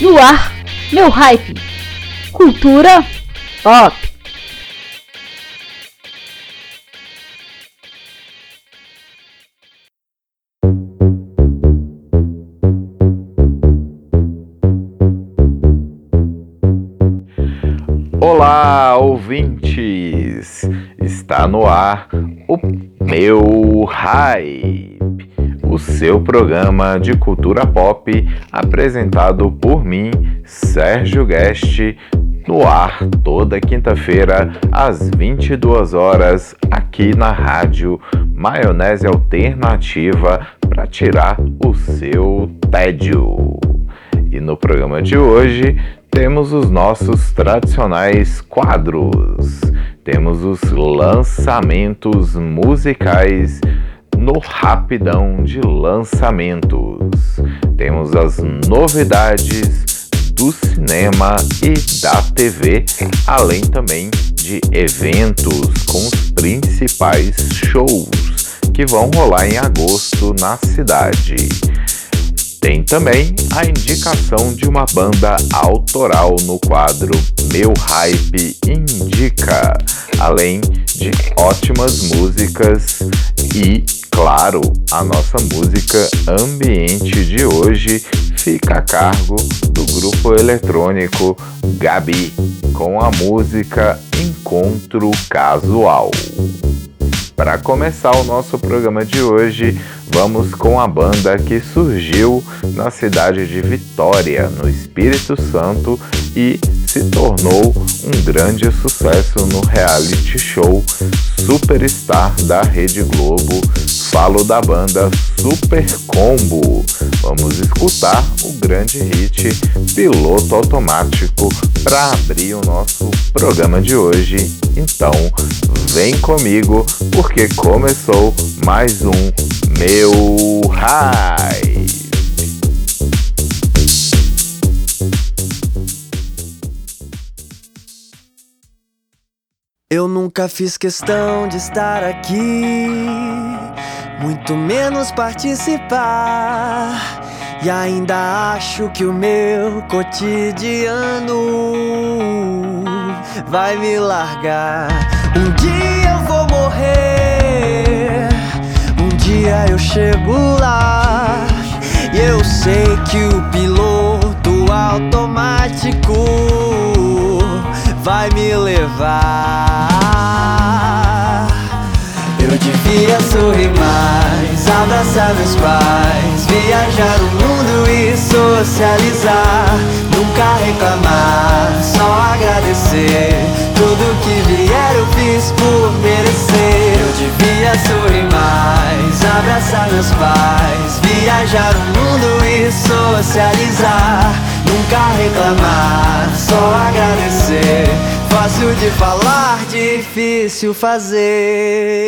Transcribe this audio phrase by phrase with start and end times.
[0.00, 0.52] No ar,
[0.92, 1.54] meu hype.
[2.32, 3.04] Cultura
[3.62, 3.96] pop.
[18.20, 20.62] Olá, ouvintes!
[20.98, 22.08] Está no ar
[22.48, 22.58] o
[23.04, 24.93] meu hype,
[25.74, 30.12] o seu programa de cultura pop apresentado por mim,
[30.44, 31.96] Sérgio Guest,
[32.46, 38.00] no ar toda quinta-feira às 22 horas aqui na rádio
[38.32, 43.58] Maionese Alternativa para tirar o seu tédio.
[44.30, 45.76] E no programa de hoje
[46.08, 49.60] temos os nossos tradicionais quadros,
[50.04, 53.60] temos os lançamentos musicais
[54.18, 56.98] no Rapidão de Lançamentos,
[57.76, 62.84] temos as novidades do cinema e da TV,
[63.26, 68.08] além também de eventos com os principais shows
[68.72, 71.36] que vão rolar em agosto na cidade.
[72.60, 77.12] Tem também a indicação de uma banda autoral no quadro
[77.52, 79.76] Meu Hype Indica,
[80.18, 80.60] além
[80.96, 83.00] de ótimas músicas
[83.54, 83.84] e,
[84.14, 84.60] claro,
[84.92, 86.08] a nossa música
[86.40, 87.98] ambiente de hoje
[88.36, 89.34] fica a cargo
[89.70, 91.36] do grupo eletrônico
[91.78, 92.32] Gabi,
[92.72, 96.12] com a música Encontro Casual.
[97.34, 99.78] Para começar o nosso programa de hoje,
[100.12, 102.42] vamos com a banda que surgiu
[102.74, 105.98] na cidade de Vitória, no Espírito Santo,
[106.36, 106.60] e
[106.94, 110.84] se tornou um grande sucesso no reality show
[111.44, 113.60] Superstar da Rede Globo.
[114.12, 116.86] Falo da banda Super Combo.
[117.20, 119.48] Vamos escutar o grande hit
[119.92, 121.48] Piloto Automático
[121.82, 124.36] para abrir o nosso programa de hoje.
[124.76, 125.10] Então,
[125.94, 128.32] vem comigo porque começou
[128.64, 129.32] mais um
[129.80, 131.63] Meu High.
[139.94, 142.88] Eu nunca fiz questão de estar aqui,
[144.20, 147.20] muito menos participar.
[147.62, 151.52] E ainda acho que o meu cotidiano
[153.46, 154.88] vai me largar.
[155.36, 158.30] Um dia eu vou morrer,
[159.00, 161.46] um dia eu chego lá.
[162.12, 166.93] E eu sei que o piloto automático
[168.04, 169.88] vai me levar.
[172.38, 179.74] Eu devia sorrir mais, abraçar meus pais, viajar o mundo e socializar.
[180.14, 183.34] Nunca reclamar, só agradecer.
[183.74, 187.00] Tudo que vier eu fiz por merecer.
[187.00, 194.53] Eu devia sorrir mais, abraçar meus pais, viajar o mundo e socializar.
[194.66, 197.86] Nunca reclamar, só agradecer.
[198.30, 202.04] Fácil de falar, difícil fazer.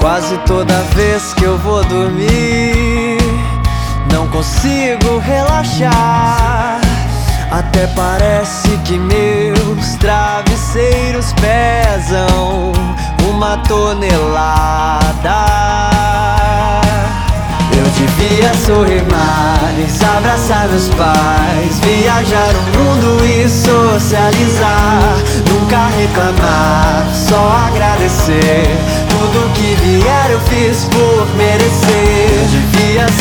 [0.00, 3.18] Quase toda vez que eu vou dormir,
[4.12, 6.85] não consigo relaxar.
[7.58, 12.70] Até parece que meus travesseiros pesam
[13.30, 15.00] uma tonelada.
[17.74, 25.16] Eu devia sorrir mais, abraçar meus pais, viajar o mundo e socializar.
[25.48, 28.68] Nunca reclamar, só agradecer.
[29.08, 32.15] Tudo que vier eu fiz por merecer.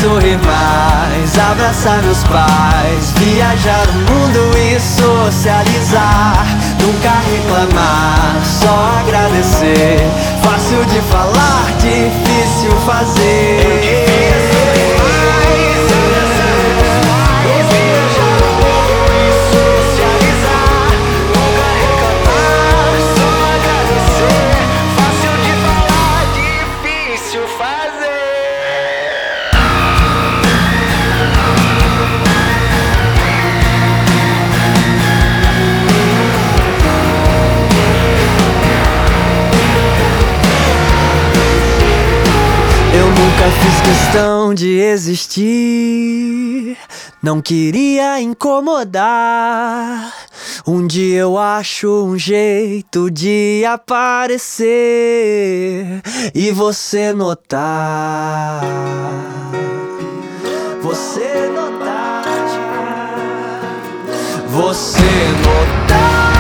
[0.02, 6.46] Sorrir mais, abraçar meus pais, viajar o mundo e socializar.
[6.80, 10.06] Nunca reclamar, só agradecer.
[10.44, 14.55] Fácil de falar, difícil fazer.
[43.86, 46.76] Questão de existir.
[47.22, 50.12] não queria incomodar.
[50.66, 54.66] Um dia eu acho um jeito de aparecer
[56.34, 58.64] e você notar.
[60.82, 62.24] Você notar.
[64.50, 65.02] Você
[65.44, 66.35] notar.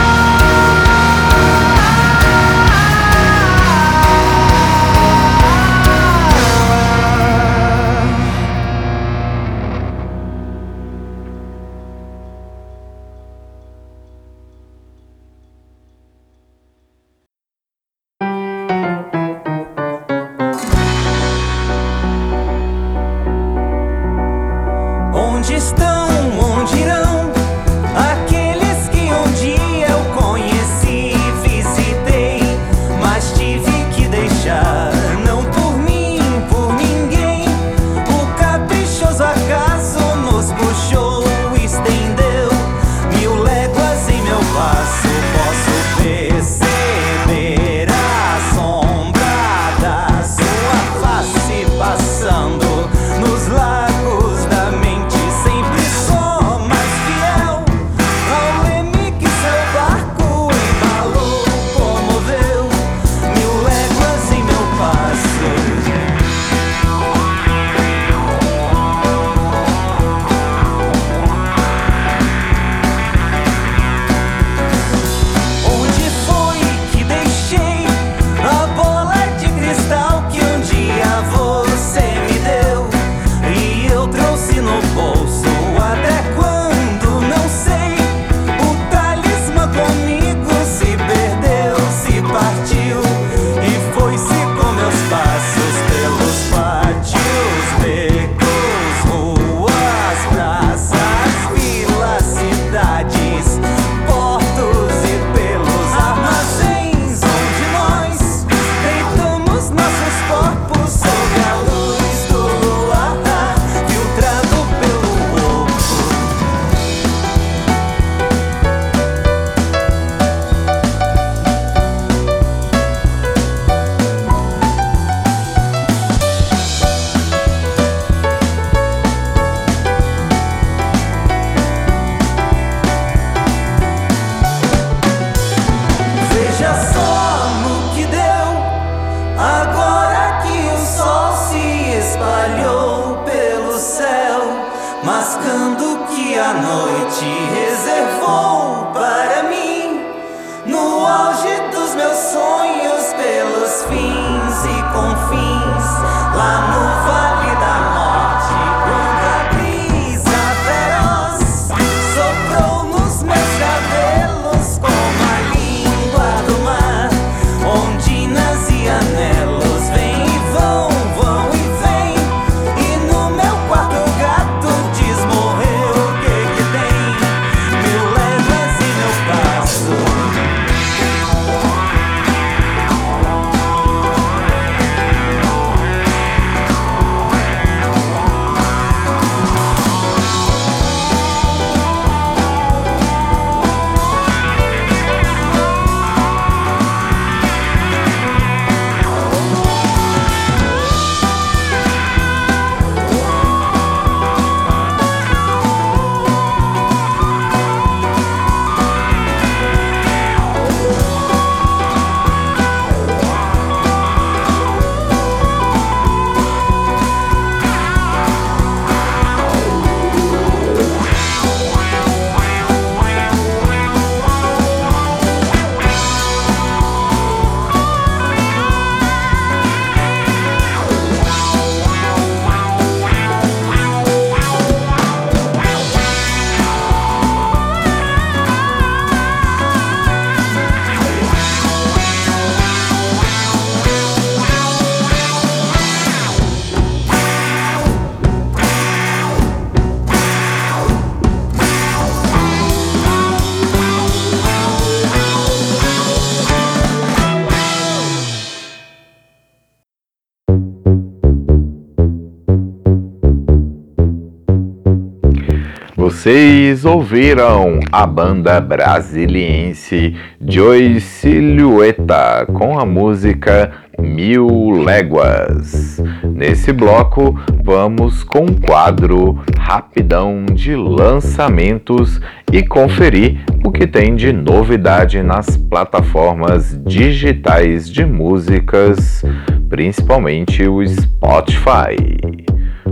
[266.25, 276.01] Vocês ouviram a banda brasiliense Joy Silhueta com a música Mil Léguas.
[276.24, 282.20] Nesse bloco, vamos com um quadro rapidão de lançamentos
[282.51, 289.24] e conferir o que tem de novidade nas plataformas digitais de músicas,
[289.70, 292.17] principalmente o Spotify.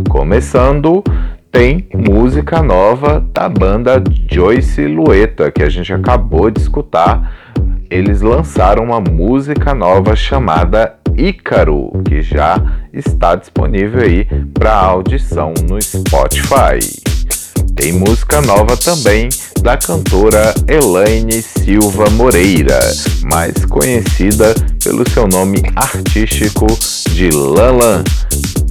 [0.07, 1.03] Começando
[1.53, 7.31] tem música nova da banda Joy Silhueta, que a gente acabou de escutar.
[7.91, 12.59] Eles lançaram uma música nova chamada Ícaro, que já
[12.91, 16.79] está disponível aí para audição no Spotify.
[17.75, 19.29] Tem música nova também
[19.61, 22.79] da cantora Elaine Silva Moreira,
[23.31, 26.65] mais conhecida pelo seu nome artístico
[27.11, 28.03] de Lalan,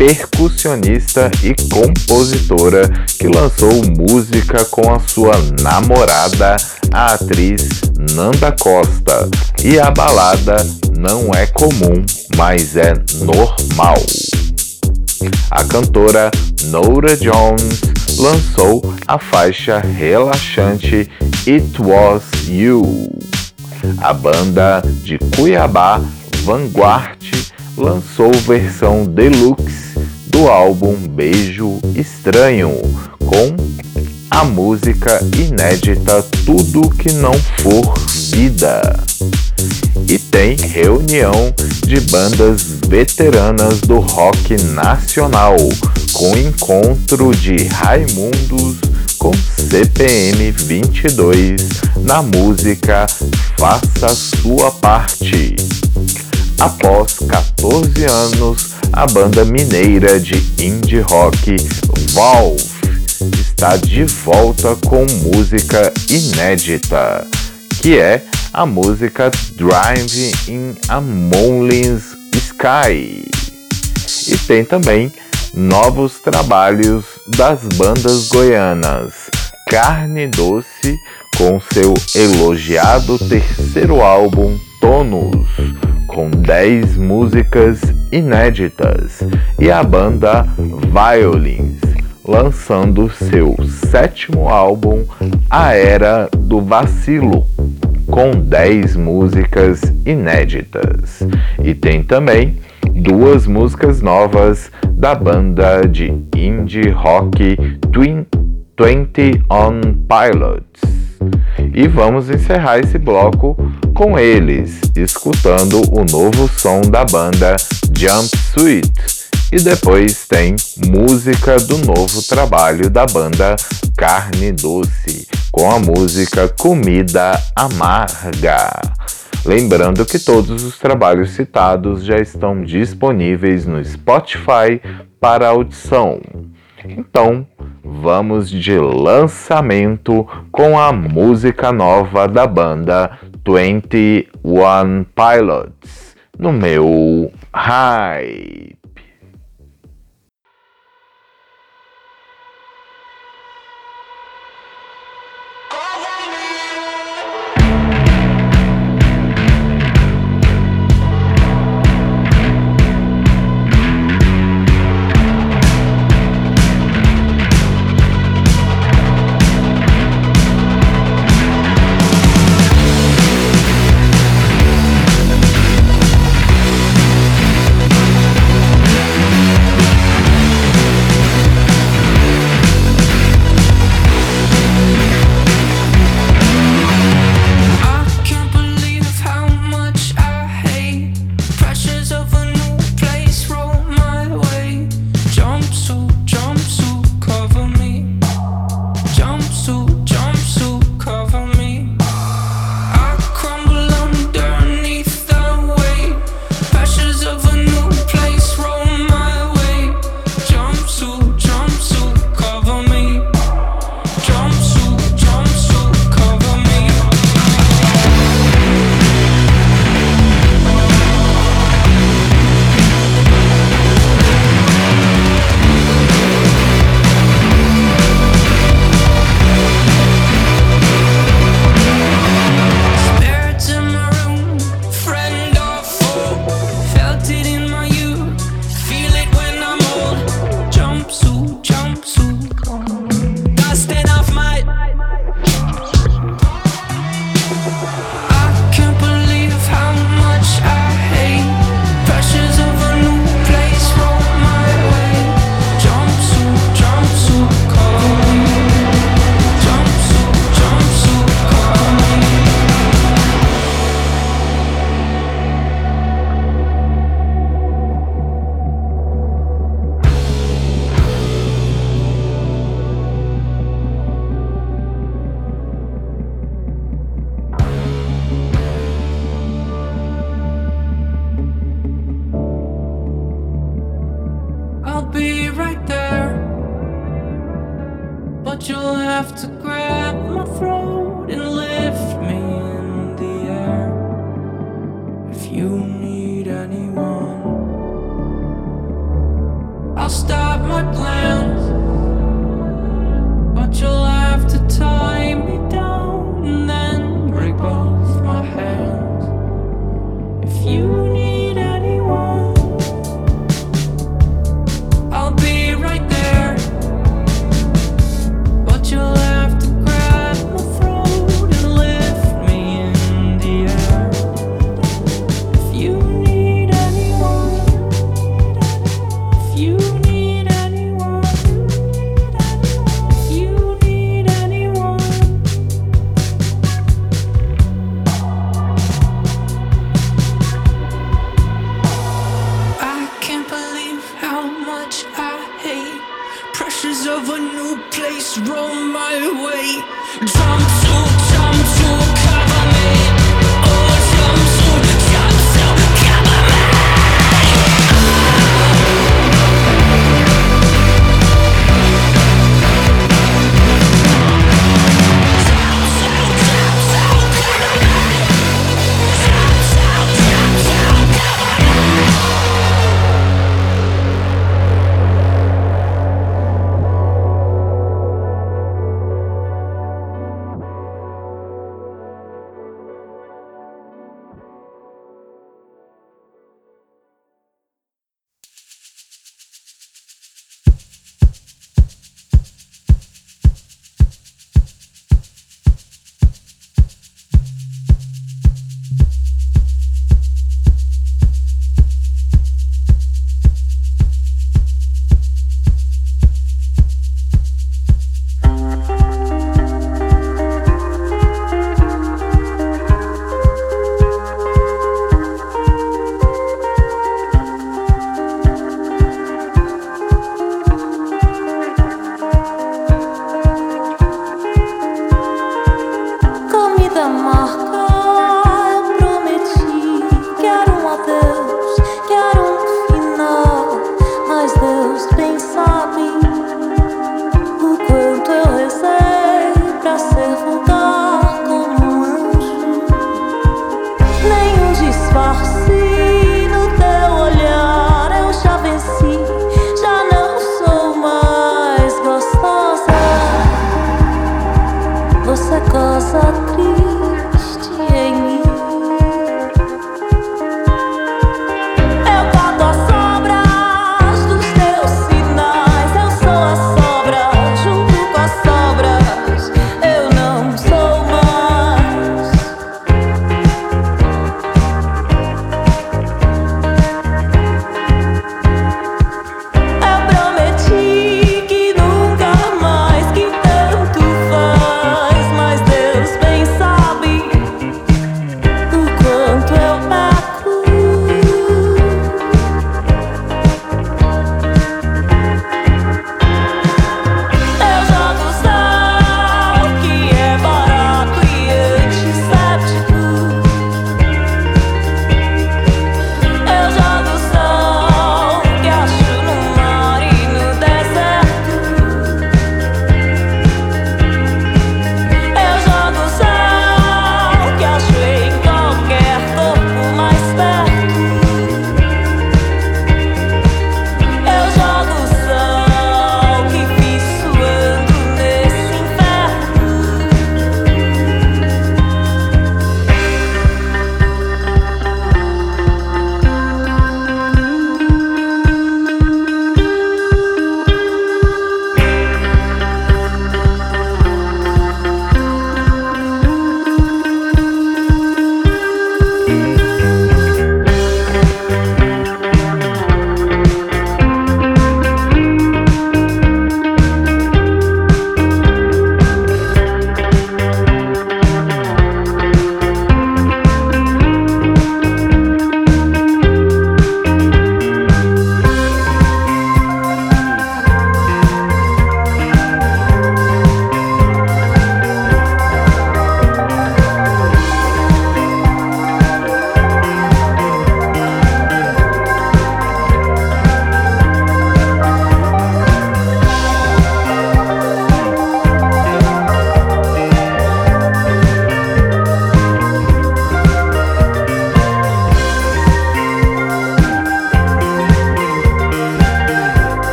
[0.00, 2.88] percussionista e compositora
[3.18, 6.56] que lançou música com a sua namorada,
[6.90, 7.68] a atriz
[8.14, 9.28] Nanda Costa.
[9.62, 10.56] E a balada
[10.98, 12.02] não é comum,
[12.34, 13.98] mas é normal.
[15.50, 16.30] A cantora
[16.68, 17.82] Nora Jones
[18.16, 21.10] lançou a faixa relaxante
[21.46, 23.12] It Was You.
[23.98, 26.00] A banda de Cuiabá,
[26.42, 27.18] Vanguard,
[27.76, 29.89] lançou versão deluxe
[30.40, 32.72] do álbum Beijo Estranho,
[33.18, 33.54] com
[34.30, 37.92] a música inédita Tudo Que Não For
[38.30, 39.04] Vida.
[40.08, 41.52] E tem reunião
[41.86, 45.56] de bandas veteranas do rock nacional,
[46.14, 48.78] com encontro de Raimundos
[49.18, 51.68] com CPM 22
[52.02, 53.06] na música
[53.58, 55.54] Faça Sua Parte.
[56.60, 61.56] Após 14 anos, a banda mineira de indie rock
[62.12, 62.62] Valve
[63.40, 67.26] está de volta com música inédita,
[67.80, 73.24] que é a música Drive in a Moonless Sky.
[74.28, 75.10] E tem também
[75.54, 79.30] novos trabalhos das bandas goianas
[79.66, 80.98] Carne Doce
[81.38, 85.48] com seu elogiado terceiro álbum Tonus
[86.14, 89.22] com 10 músicas inéditas,
[89.58, 91.80] e a banda Violins,
[92.26, 93.56] lançando seu
[93.90, 95.04] sétimo álbum,
[95.48, 97.46] A Era do Vacilo,
[98.06, 101.22] com 10 músicas inéditas.
[101.62, 102.56] E tem também
[102.92, 107.56] duas músicas novas da banda de indie rock
[107.92, 108.26] Twin
[108.80, 110.80] 20 on Pilots.
[111.74, 113.54] E vamos encerrar esse bloco
[113.94, 117.56] com eles, escutando o novo som da banda
[117.94, 118.90] Jumpsuit.
[119.52, 120.56] E depois tem
[120.86, 123.54] música do novo trabalho da banda
[123.98, 128.80] Carne Doce, com a música Comida Amarga.
[129.44, 134.80] Lembrando que todos os trabalhos citados já estão disponíveis no Spotify
[135.20, 136.18] para audição.
[136.84, 137.46] Então,
[137.84, 148.79] vamos de lançamento com a música nova da banda 21 Pilots no meu Hype.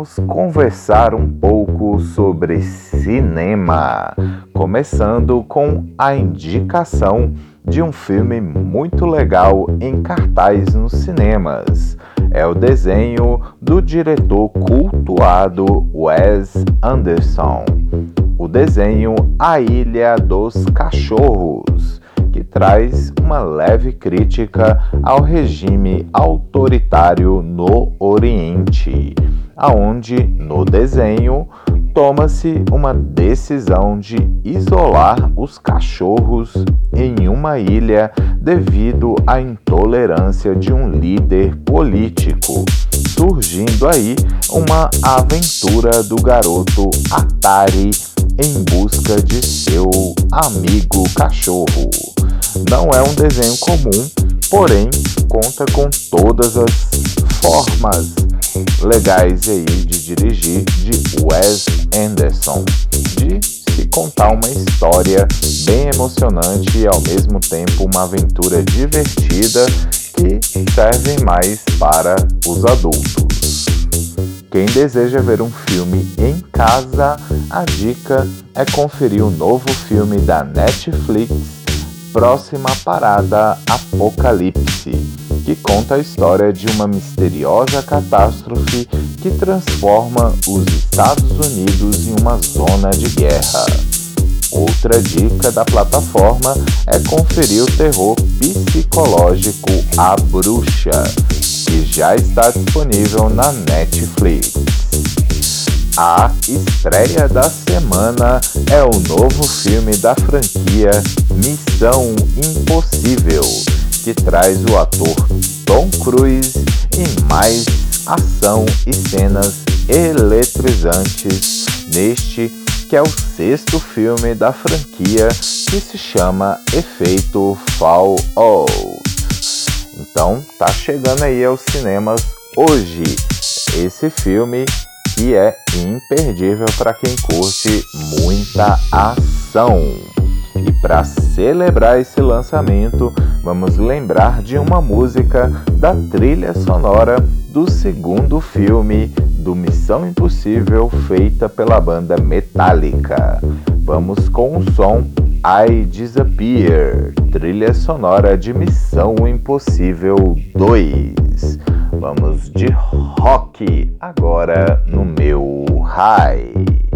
[0.00, 4.14] Vamos conversar um pouco sobre cinema,
[4.54, 11.98] começando com a indicação de um filme muito legal em cartaz nos cinemas.
[12.30, 17.66] É o desenho do diretor cultuado Wes Anderson.
[18.38, 22.00] O desenho A Ilha dos Cachorros
[22.32, 29.14] que traz uma leve crítica ao regime autoritário no Oriente,
[29.60, 31.46] aonde no desenho
[31.94, 36.54] toma-se uma decisão de isolar os cachorros
[36.94, 42.64] em uma ilha devido à intolerância de um líder político,
[43.10, 44.16] surgindo aí
[44.50, 47.90] uma aventura do garoto Atari
[48.42, 49.90] em busca de seu
[50.32, 51.90] amigo cachorro.
[52.70, 54.08] Não é um desenho comum,
[54.48, 54.88] porém
[55.28, 56.88] conta com todas as
[57.42, 58.14] formas
[58.82, 63.40] legais aí de dirigir de Wes Anderson, de
[63.74, 65.26] se contar uma história
[65.64, 69.66] bem emocionante e ao mesmo tempo uma aventura divertida
[70.14, 70.40] que
[70.72, 73.66] serve mais para os adultos.
[74.50, 77.16] Quem deseja ver um filme em casa,
[77.48, 81.32] a dica é conferir o novo filme da Netflix,
[82.12, 84.90] Próxima Parada Apocalipse,
[85.44, 88.88] que conta a história de uma misteriosa catástrofe
[89.20, 93.66] que transforma os Estados Unidos em uma zona de guerra.
[94.52, 101.04] Outra dica da plataforma é conferir o terror psicológico A Bruxa,
[101.66, 104.54] que já está disponível na Netflix.
[105.96, 108.40] A estreia da semana
[108.72, 110.90] é o novo filme da franquia
[111.34, 113.42] Missão Impossível,
[114.02, 115.14] que traz o ator
[115.66, 116.64] Tom Cruise
[116.96, 117.66] em mais
[118.06, 122.50] ação e cenas eletrizantes neste
[122.88, 128.72] que é o sexto filme da franquia que se chama Efeito Fallout.
[129.96, 132.20] Então tá chegando aí aos cinemas
[132.56, 133.04] hoje
[133.76, 134.64] esse filme
[135.14, 137.84] que é imperdível para quem curte
[138.22, 140.19] muita ação.
[140.56, 148.40] E para celebrar esse lançamento, vamos lembrar de uma música da trilha sonora do segundo
[148.40, 149.06] filme
[149.40, 153.40] do Missão Impossível feita pela banda Metallica.
[153.84, 155.04] Vamos com o som
[155.44, 161.58] I Disappear, trilha sonora de Missão Impossível 2.
[161.98, 166.89] Vamos de rock agora no meu high.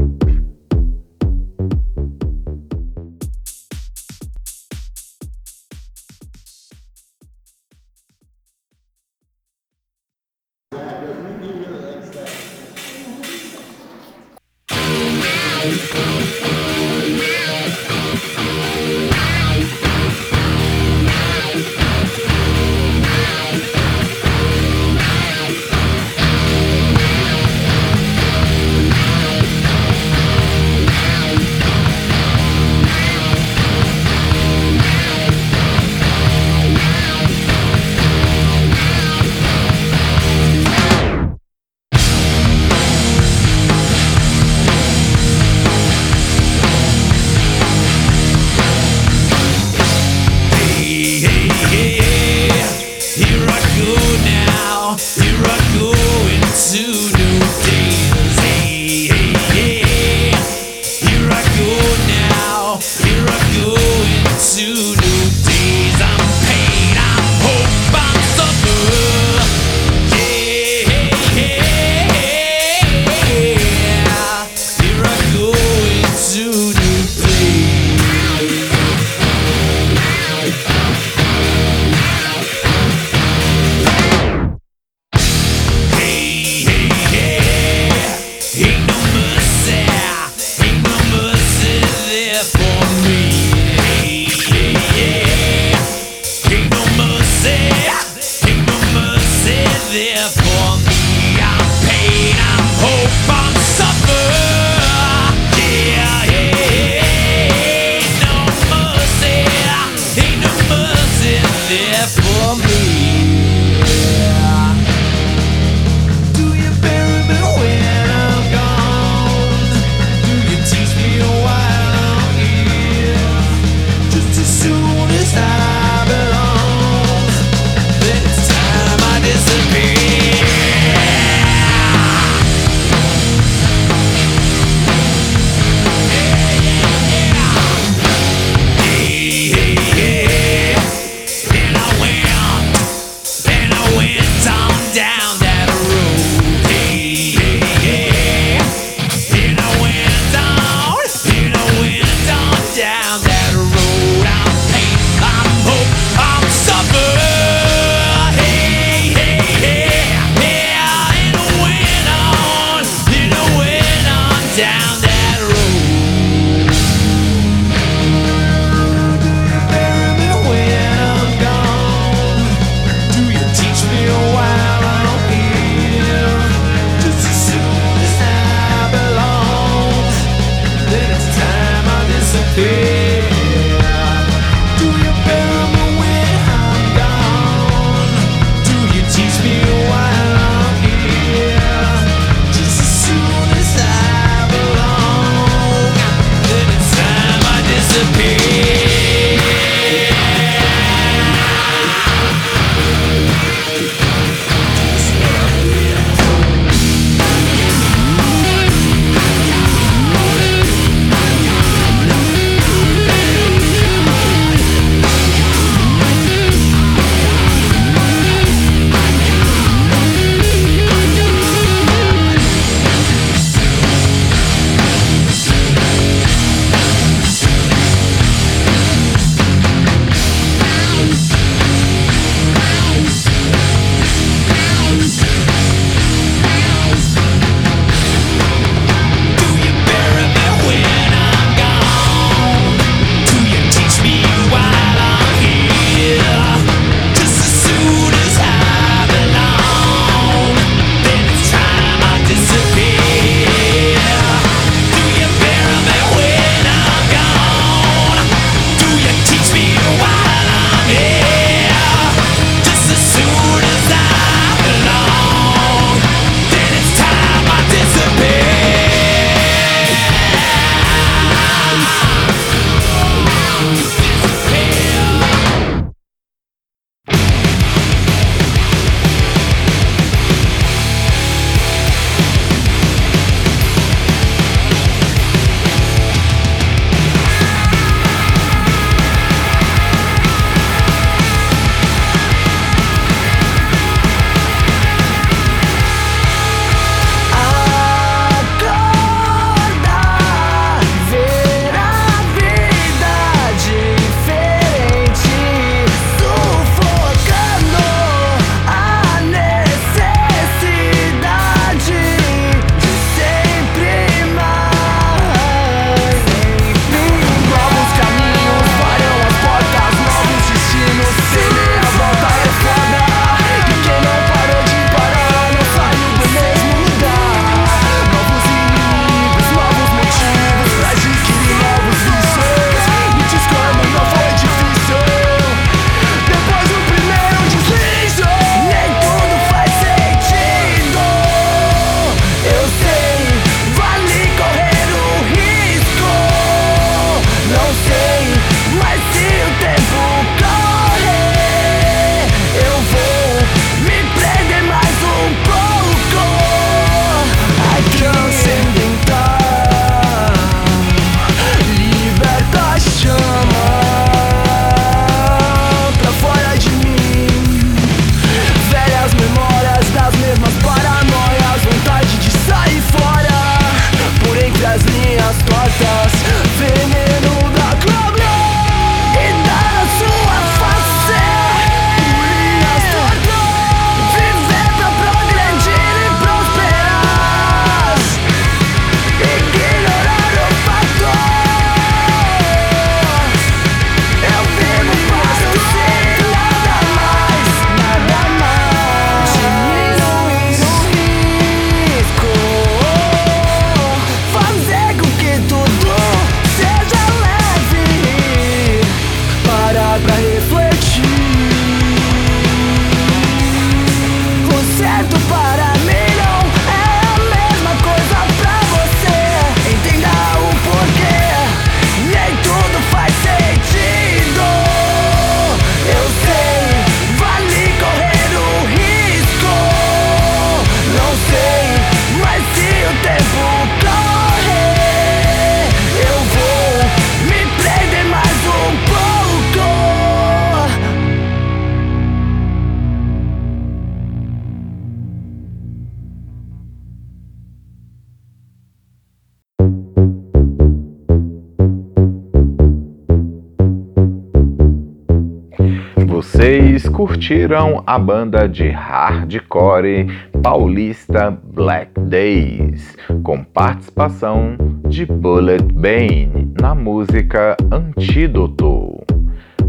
[457.24, 460.06] Curtiram a banda de hardcore
[460.42, 469.02] paulista Black Days, com participação de Bullet Bane na música Antídoto.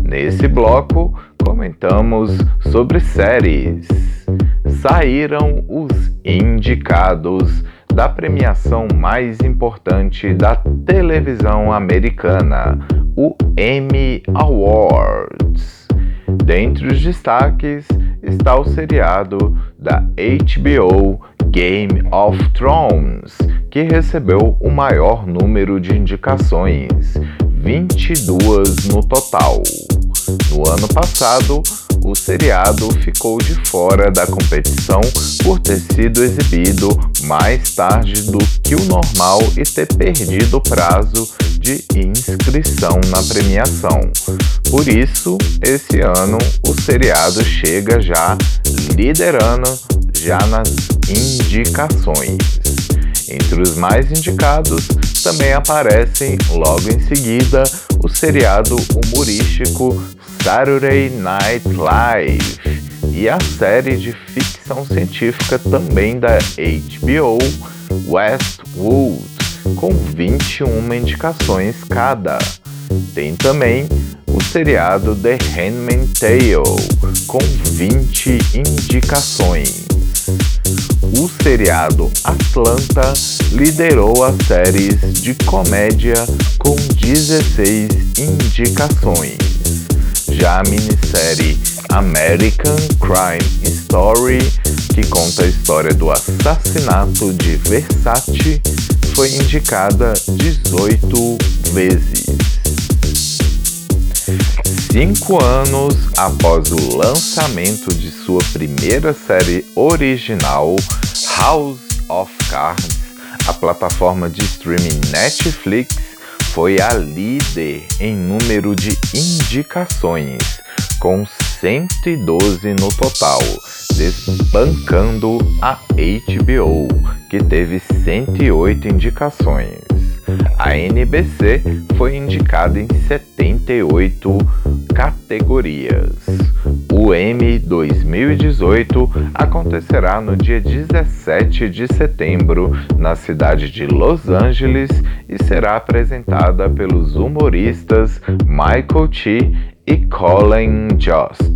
[0.03, 3.87] Nesse bloco, comentamos sobre séries.
[4.81, 7.63] Saíram os indicados
[7.93, 12.77] da premiação mais importante da televisão americana,
[13.15, 15.84] o Emmy Awards.
[16.43, 17.85] Dentre os destaques
[18.21, 21.19] está o seriado da HBO
[21.49, 23.37] Game of Thrones,
[23.71, 27.13] que recebeu o maior número de indicações,
[27.49, 29.63] 22 no total.
[30.51, 31.61] No ano passado,
[32.03, 35.01] o seriado ficou de fora da competição
[35.43, 36.89] por ter sido exibido
[37.23, 41.27] mais tarde do que o normal e ter perdido o prazo
[41.59, 43.99] de inscrição na premiação.
[44.69, 48.37] Por isso, esse ano o seriado chega já
[48.95, 49.79] liderando
[50.21, 50.69] já nas
[51.09, 52.37] indicações.
[53.27, 54.87] Entre os mais indicados
[55.23, 57.63] também aparecem logo em seguida
[58.03, 60.03] o seriado humorístico
[60.43, 62.59] Saturday Night Live
[63.11, 67.37] e a série de ficção científica também da HBO
[68.07, 69.23] Westworld,
[69.75, 72.37] com 21 indicações cada.
[73.13, 73.87] Tem também
[74.35, 77.39] o seriado The Handmaid's Tale, com
[77.71, 79.85] 20 indicações.
[81.17, 83.13] O seriado Atlanta
[83.53, 86.15] liderou as séries de comédia
[86.57, 87.89] com 16
[88.19, 89.37] indicações.
[90.33, 91.57] Já a minissérie
[91.93, 94.39] American Crime Story,
[94.93, 98.61] que conta a história do assassinato de Versace,
[99.13, 101.37] foi indicada 18
[101.71, 102.44] vezes.
[104.97, 110.73] Cinco anos após o lançamento de sua primeira série original,
[111.37, 112.97] House of Cards,
[113.45, 115.97] a plataforma de streaming Netflix
[116.53, 120.61] foi a líder em número de indicações,
[121.01, 121.25] com
[121.59, 123.41] 112 no total,
[123.97, 126.87] desbancando a HBO,
[127.29, 130.14] que teve 108 indicações.
[130.57, 131.61] A NBC
[131.97, 134.37] foi indicada em 78
[134.93, 136.15] categorias.
[136.91, 144.89] O M 2018 acontecerá no dia 17 de setembro na cidade de Los Angeles
[145.27, 149.51] e será apresentada pelos humoristas Michael T
[149.85, 151.53] e Colin Jost.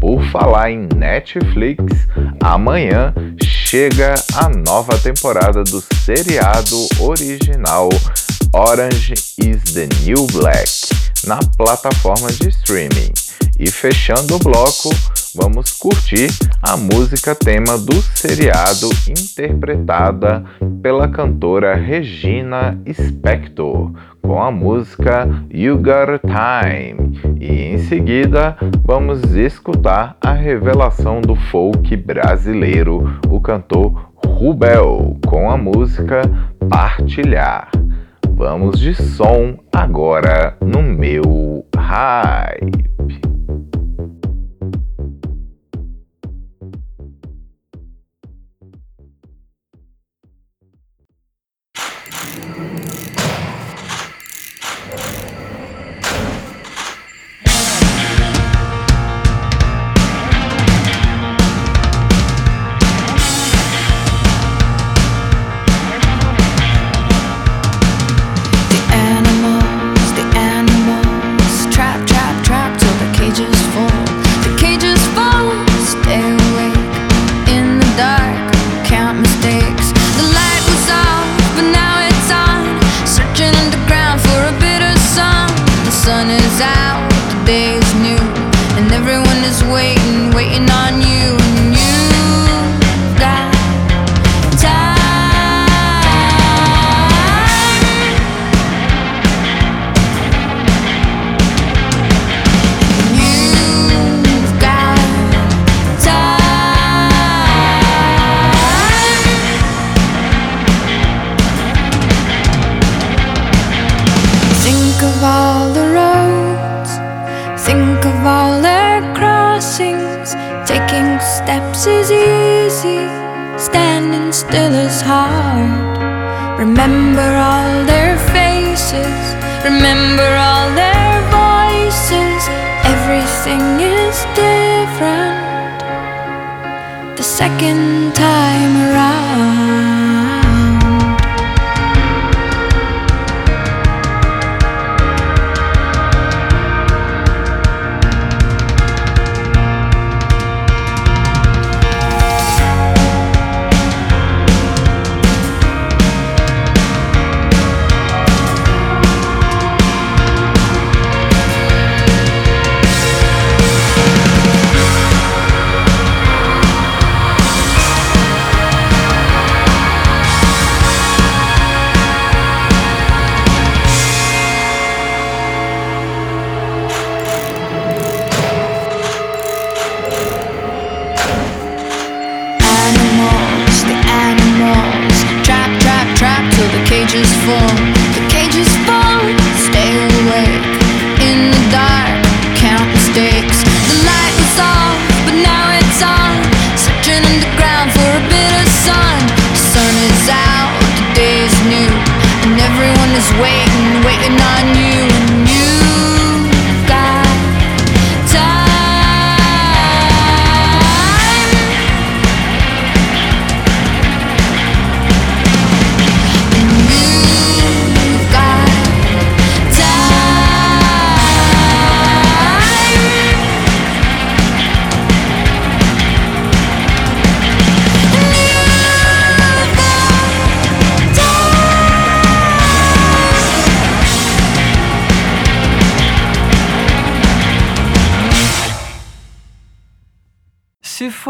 [0.00, 2.08] Por falar em Netflix,
[2.40, 3.12] amanhã
[3.76, 7.90] chega a nova temporada do seriado original
[8.54, 10.66] Orange is the New Black
[11.26, 13.12] na plataforma de streaming.
[13.58, 14.90] E fechando o bloco,
[15.34, 16.28] vamos curtir
[16.62, 20.44] a música tema do seriado interpretada
[20.82, 27.18] pela cantora Regina Spector com a música You Got Time.
[27.40, 35.56] E em seguida vamos escutar a revelação do folk brasileiro, o cantor Rubel, com a
[35.56, 36.22] música
[36.68, 37.70] Partilhar.
[38.34, 43.35] Vamos de som agora no meu hype.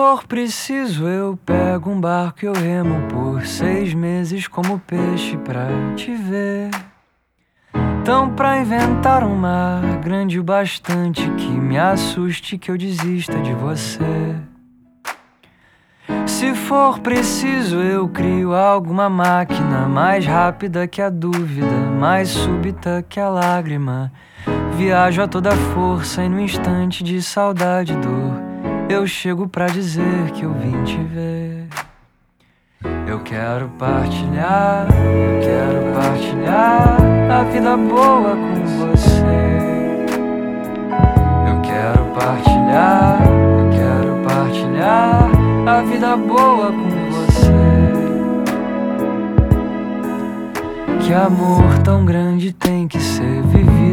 [0.06, 5.66] For preciso, eu pego um barco e eu remo por seis meses como peixe pra
[5.96, 6.70] te ver.
[8.00, 13.52] Então, pra inventar um mar grande o bastante que me assuste que eu desista de
[13.54, 14.36] você.
[16.24, 23.18] Se for preciso, eu crio alguma máquina mais rápida que a dúvida, mais súbita que
[23.18, 24.12] a lágrima.
[24.76, 28.25] Viajo a toda força e no instante de saudade dor,
[28.88, 31.66] eu chego pra dizer que eu vim te ver.
[33.06, 36.96] Eu quero partilhar, eu quero partilhar
[37.30, 39.20] a vida boa com você.
[41.48, 43.22] Eu quero partilhar,
[43.58, 45.30] eu quero partilhar
[45.68, 47.52] a vida boa com você.
[51.00, 53.75] Que amor tão grande tem que ser vivido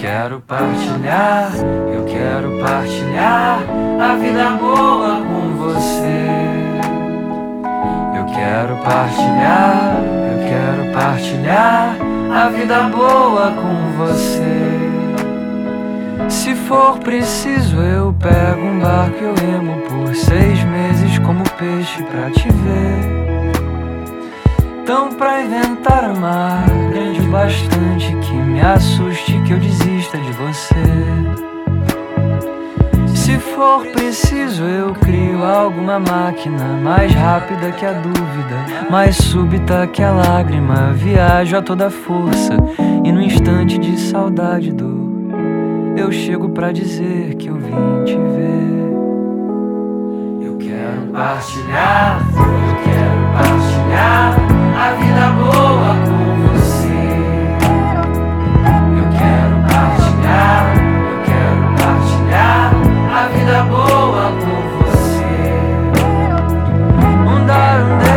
[0.00, 1.52] Quero partilhar,
[1.92, 3.58] eu quero partilhar
[4.00, 6.26] a vida boa com você.
[8.16, 9.98] Eu quero partilhar,
[10.32, 11.96] eu quero partilhar
[12.34, 14.80] a vida boa com você.
[16.30, 22.02] Se for preciso, eu pego um barco e eu remo por seis meses como peixe
[22.04, 23.20] pra te ver.
[24.82, 26.89] Então, pra inventar um mar o
[27.30, 30.74] bastante que me assuste que eu desista de você.
[33.14, 40.02] Se for preciso, eu crio alguma máquina mais rápida que a dúvida, mais súbita que
[40.02, 40.92] a lágrima.
[40.92, 42.56] Viajo a toda força
[43.04, 45.08] e no instante de saudade dor,
[45.96, 48.90] eu chego pra dizer que eu vim te ver.
[50.42, 54.34] Eu quero partilhar, eu quero partilhar
[54.76, 56.09] a vida boa
[63.40, 65.24] vida boa com você.
[67.26, 68.09] Um dar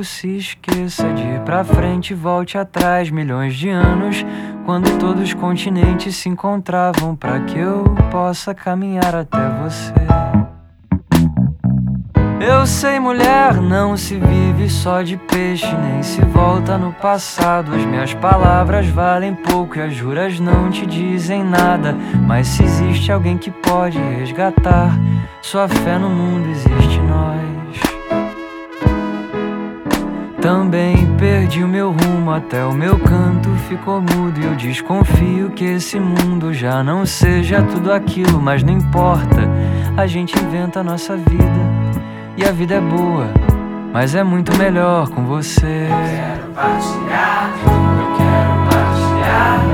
[0.00, 4.24] tempo se esqueça de ir pra frente e volte atrás milhões de anos,
[4.64, 9.92] quando todos os continentes se encontravam para que eu possa caminhar até você.
[12.40, 17.74] Eu sei, mulher, não se vive só de peixe, nem se volta no passado.
[17.74, 21.94] As minhas palavras valem pouco e as juras não te dizem nada.
[22.26, 24.98] Mas se existe alguém que pode resgatar
[25.42, 27.49] sua fé no mundo, existe nós.
[30.40, 34.40] Também perdi o meu rumo, até o meu canto ficou mudo.
[34.40, 39.48] E eu desconfio que esse mundo já não seja tudo aquilo, mas não importa,
[39.96, 41.60] a gente inventa a nossa vida.
[42.38, 43.28] E a vida é boa,
[43.92, 45.66] mas é muito melhor com você.
[45.66, 49.69] Eu quero partilhar, eu quero partilhar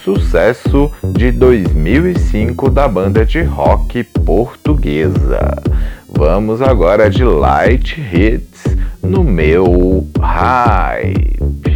[0.07, 5.61] sucesso de 2005 da banda de rock portuguesa.
[6.07, 8.63] Vamos agora de Light Hits
[9.03, 11.66] no meu Hype.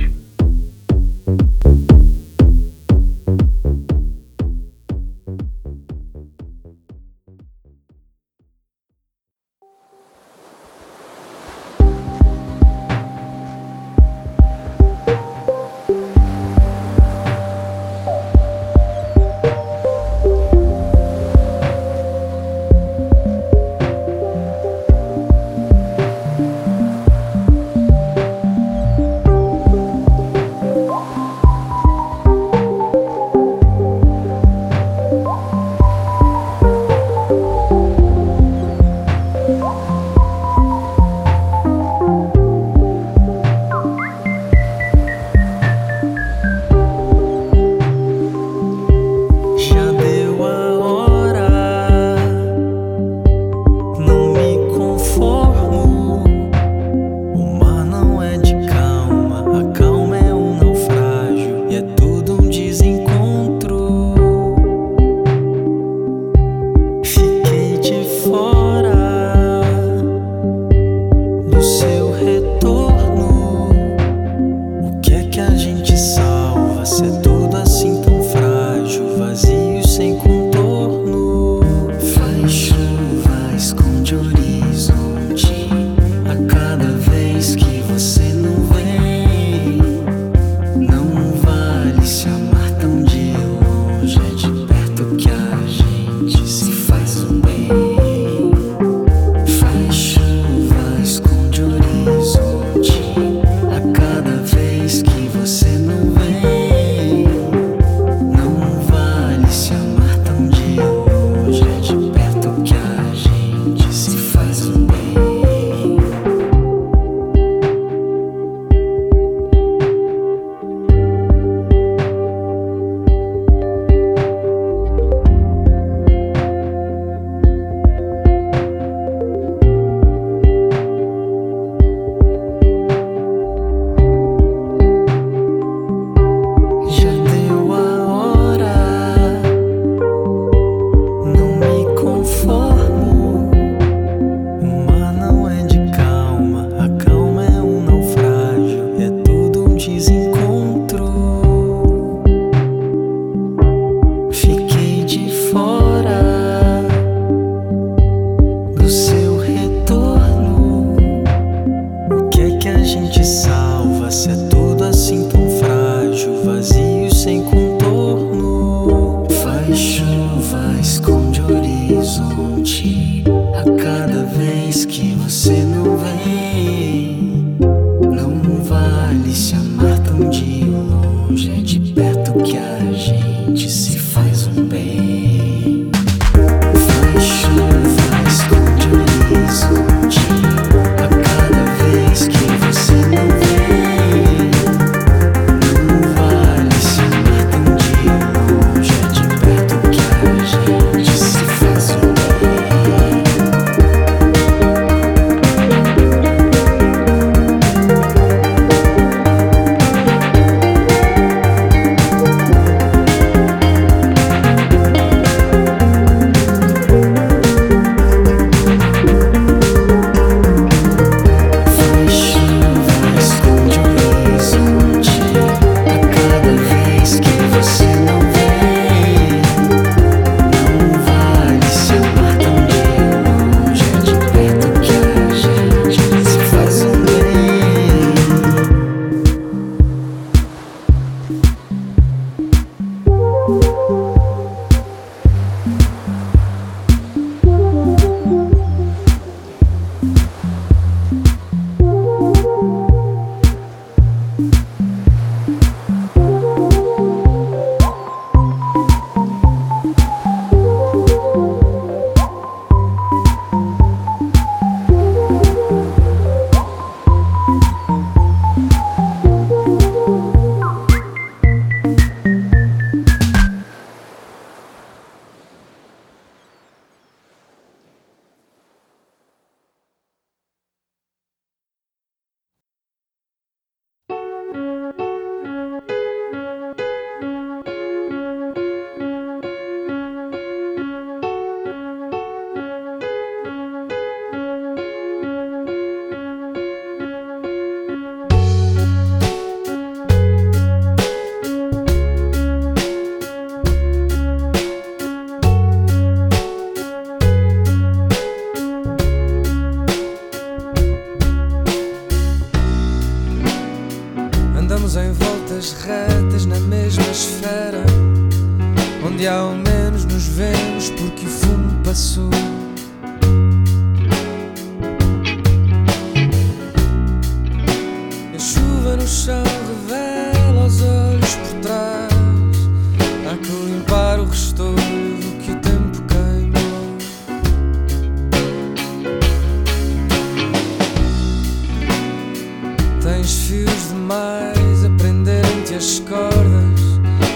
[344.32, 346.82] vais aprenderem-te as cordas,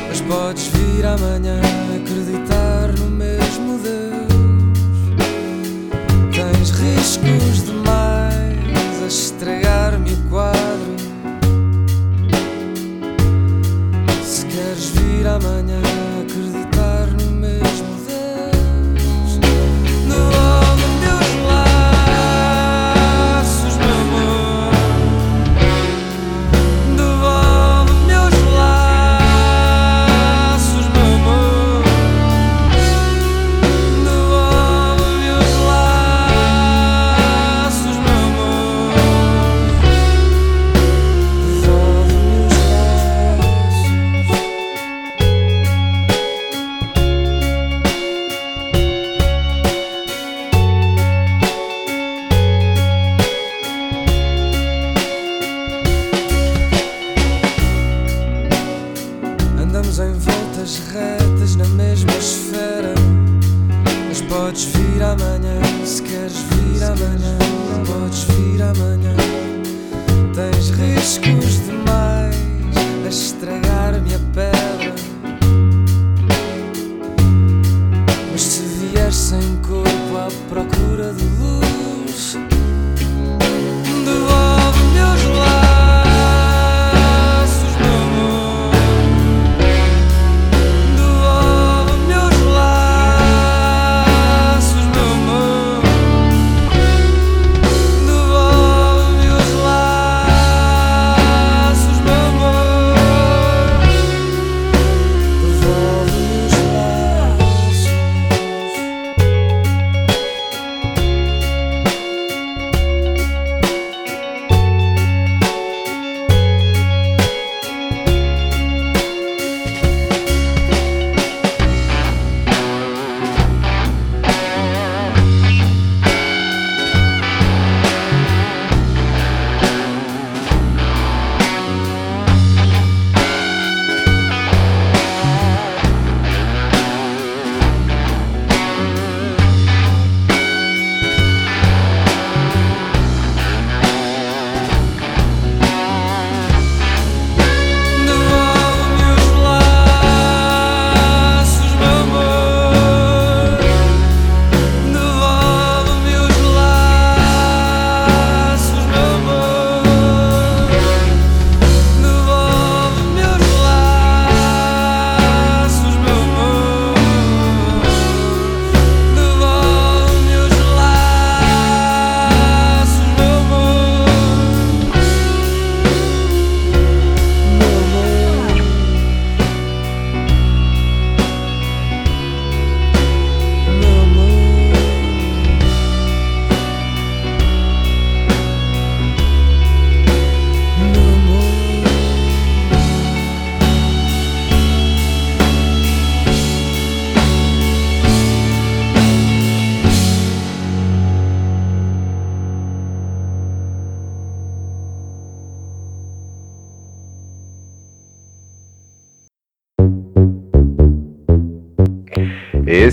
[0.07, 1.59] mas podes vir amanhã
[1.95, 4.79] acreditar no mesmo Deus.
[6.33, 10.95] Tens riscos demais a estragar-me o quadro.
[14.23, 15.81] Se queres vir amanhã
[16.21, 16.74] acreditar.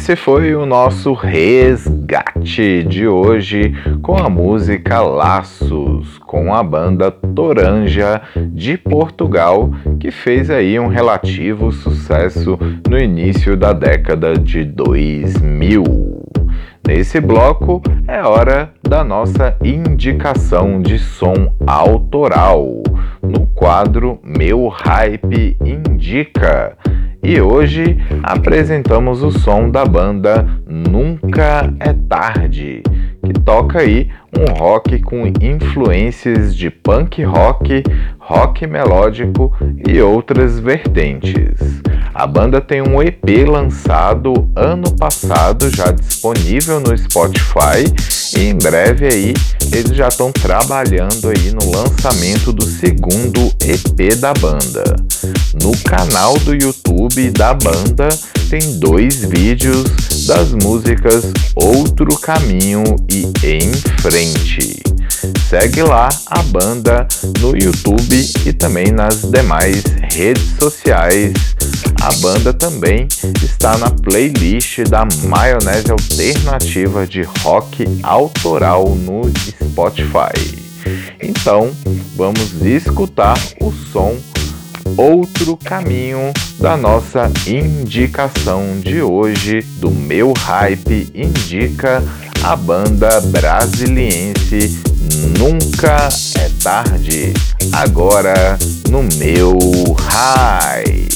[0.03, 3.73] Esse foi o nosso resgate de hoje
[4.03, 8.21] com a música Laços, com a banda Toranja
[8.53, 12.59] de Portugal, que fez aí um relativo sucesso
[12.91, 15.85] no início da década de 2000.
[16.85, 22.83] Nesse bloco é hora da nossa indicação de som autoral
[23.23, 26.77] no quadro Meu Hype Indica
[27.23, 32.83] e hoje apresentamos o som da banda Nunca é Tarde,
[33.25, 37.85] que toca aí um rock com influências de punk rock,
[38.19, 39.57] rock melódico
[39.87, 41.81] e outras vertentes.
[42.15, 47.85] A banda tem um EP lançado ano passado, já disponível no Spotify,
[48.37, 49.35] e em breve aí
[49.73, 54.85] eles já estão trabalhando aí no lançamento do segundo EP da banda.
[55.63, 58.09] No canal do YouTube da banda
[58.51, 59.85] tem dois vídeos
[60.27, 64.83] das músicas Outro Caminho e Em Frente.
[65.49, 67.07] Segue lá a banda
[67.41, 69.85] no YouTube e também nas demais
[70.15, 71.33] redes sociais.
[72.01, 73.07] A banda também
[73.43, 80.59] está na playlist da Maionese Alternativa de Rock Autoral no Spotify.
[81.23, 81.71] Então,
[82.17, 84.19] vamos escutar o som
[84.97, 92.03] outro caminho da nossa indicação de hoje do meu hype indica
[92.45, 94.83] a banda brasiliense
[95.39, 97.33] Nunca é tarde
[97.73, 99.59] agora no meu
[99.99, 101.09] hype.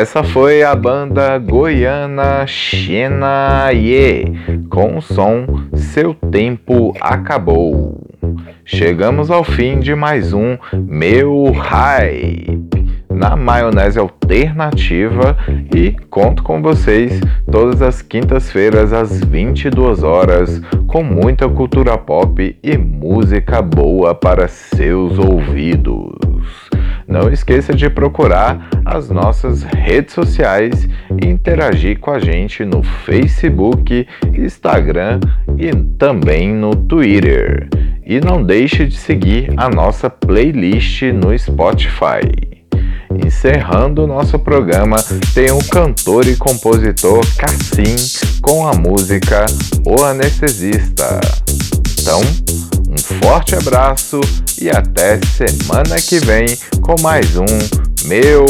[0.00, 4.32] Essa foi a banda goiana Xenaye
[4.70, 5.44] com o som
[5.74, 8.00] Seu Tempo Acabou.
[8.64, 12.58] Chegamos ao fim de mais um Meu Hype
[13.10, 15.36] na maionese alternativa
[15.74, 17.20] e conto com vocês
[17.52, 25.18] todas as quintas-feiras às 22 horas com muita cultura pop e música boa para seus
[25.18, 26.70] ouvidos.
[27.10, 30.88] Não esqueça de procurar as nossas redes sociais
[31.20, 35.18] e interagir com a gente no Facebook, Instagram
[35.58, 37.68] e também no Twitter.
[38.06, 42.60] E não deixe de seguir a nossa playlist no Spotify.
[43.26, 44.96] Encerrando o nosso programa,
[45.34, 47.96] tem o cantor e compositor Cassim
[48.40, 49.46] com a música
[49.84, 51.20] O Anestesista.
[52.00, 52.20] Então,
[53.00, 54.20] forte abraço
[54.60, 56.46] e até semana que vem
[56.80, 57.46] com mais um
[58.06, 58.44] Meu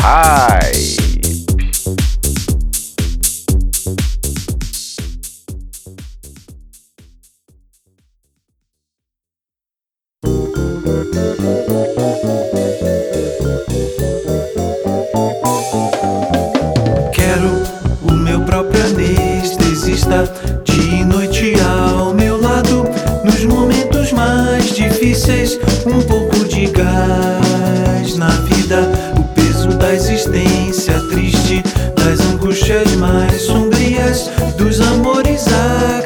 [0.00, 0.96] Hype.
[17.12, 17.62] Quero
[18.02, 20.24] o meu próprio anestesista
[25.86, 31.62] um pouco de gás na vida, o peso da existência triste,
[31.94, 36.05] das angústias mais sombrias, dos amores acabados,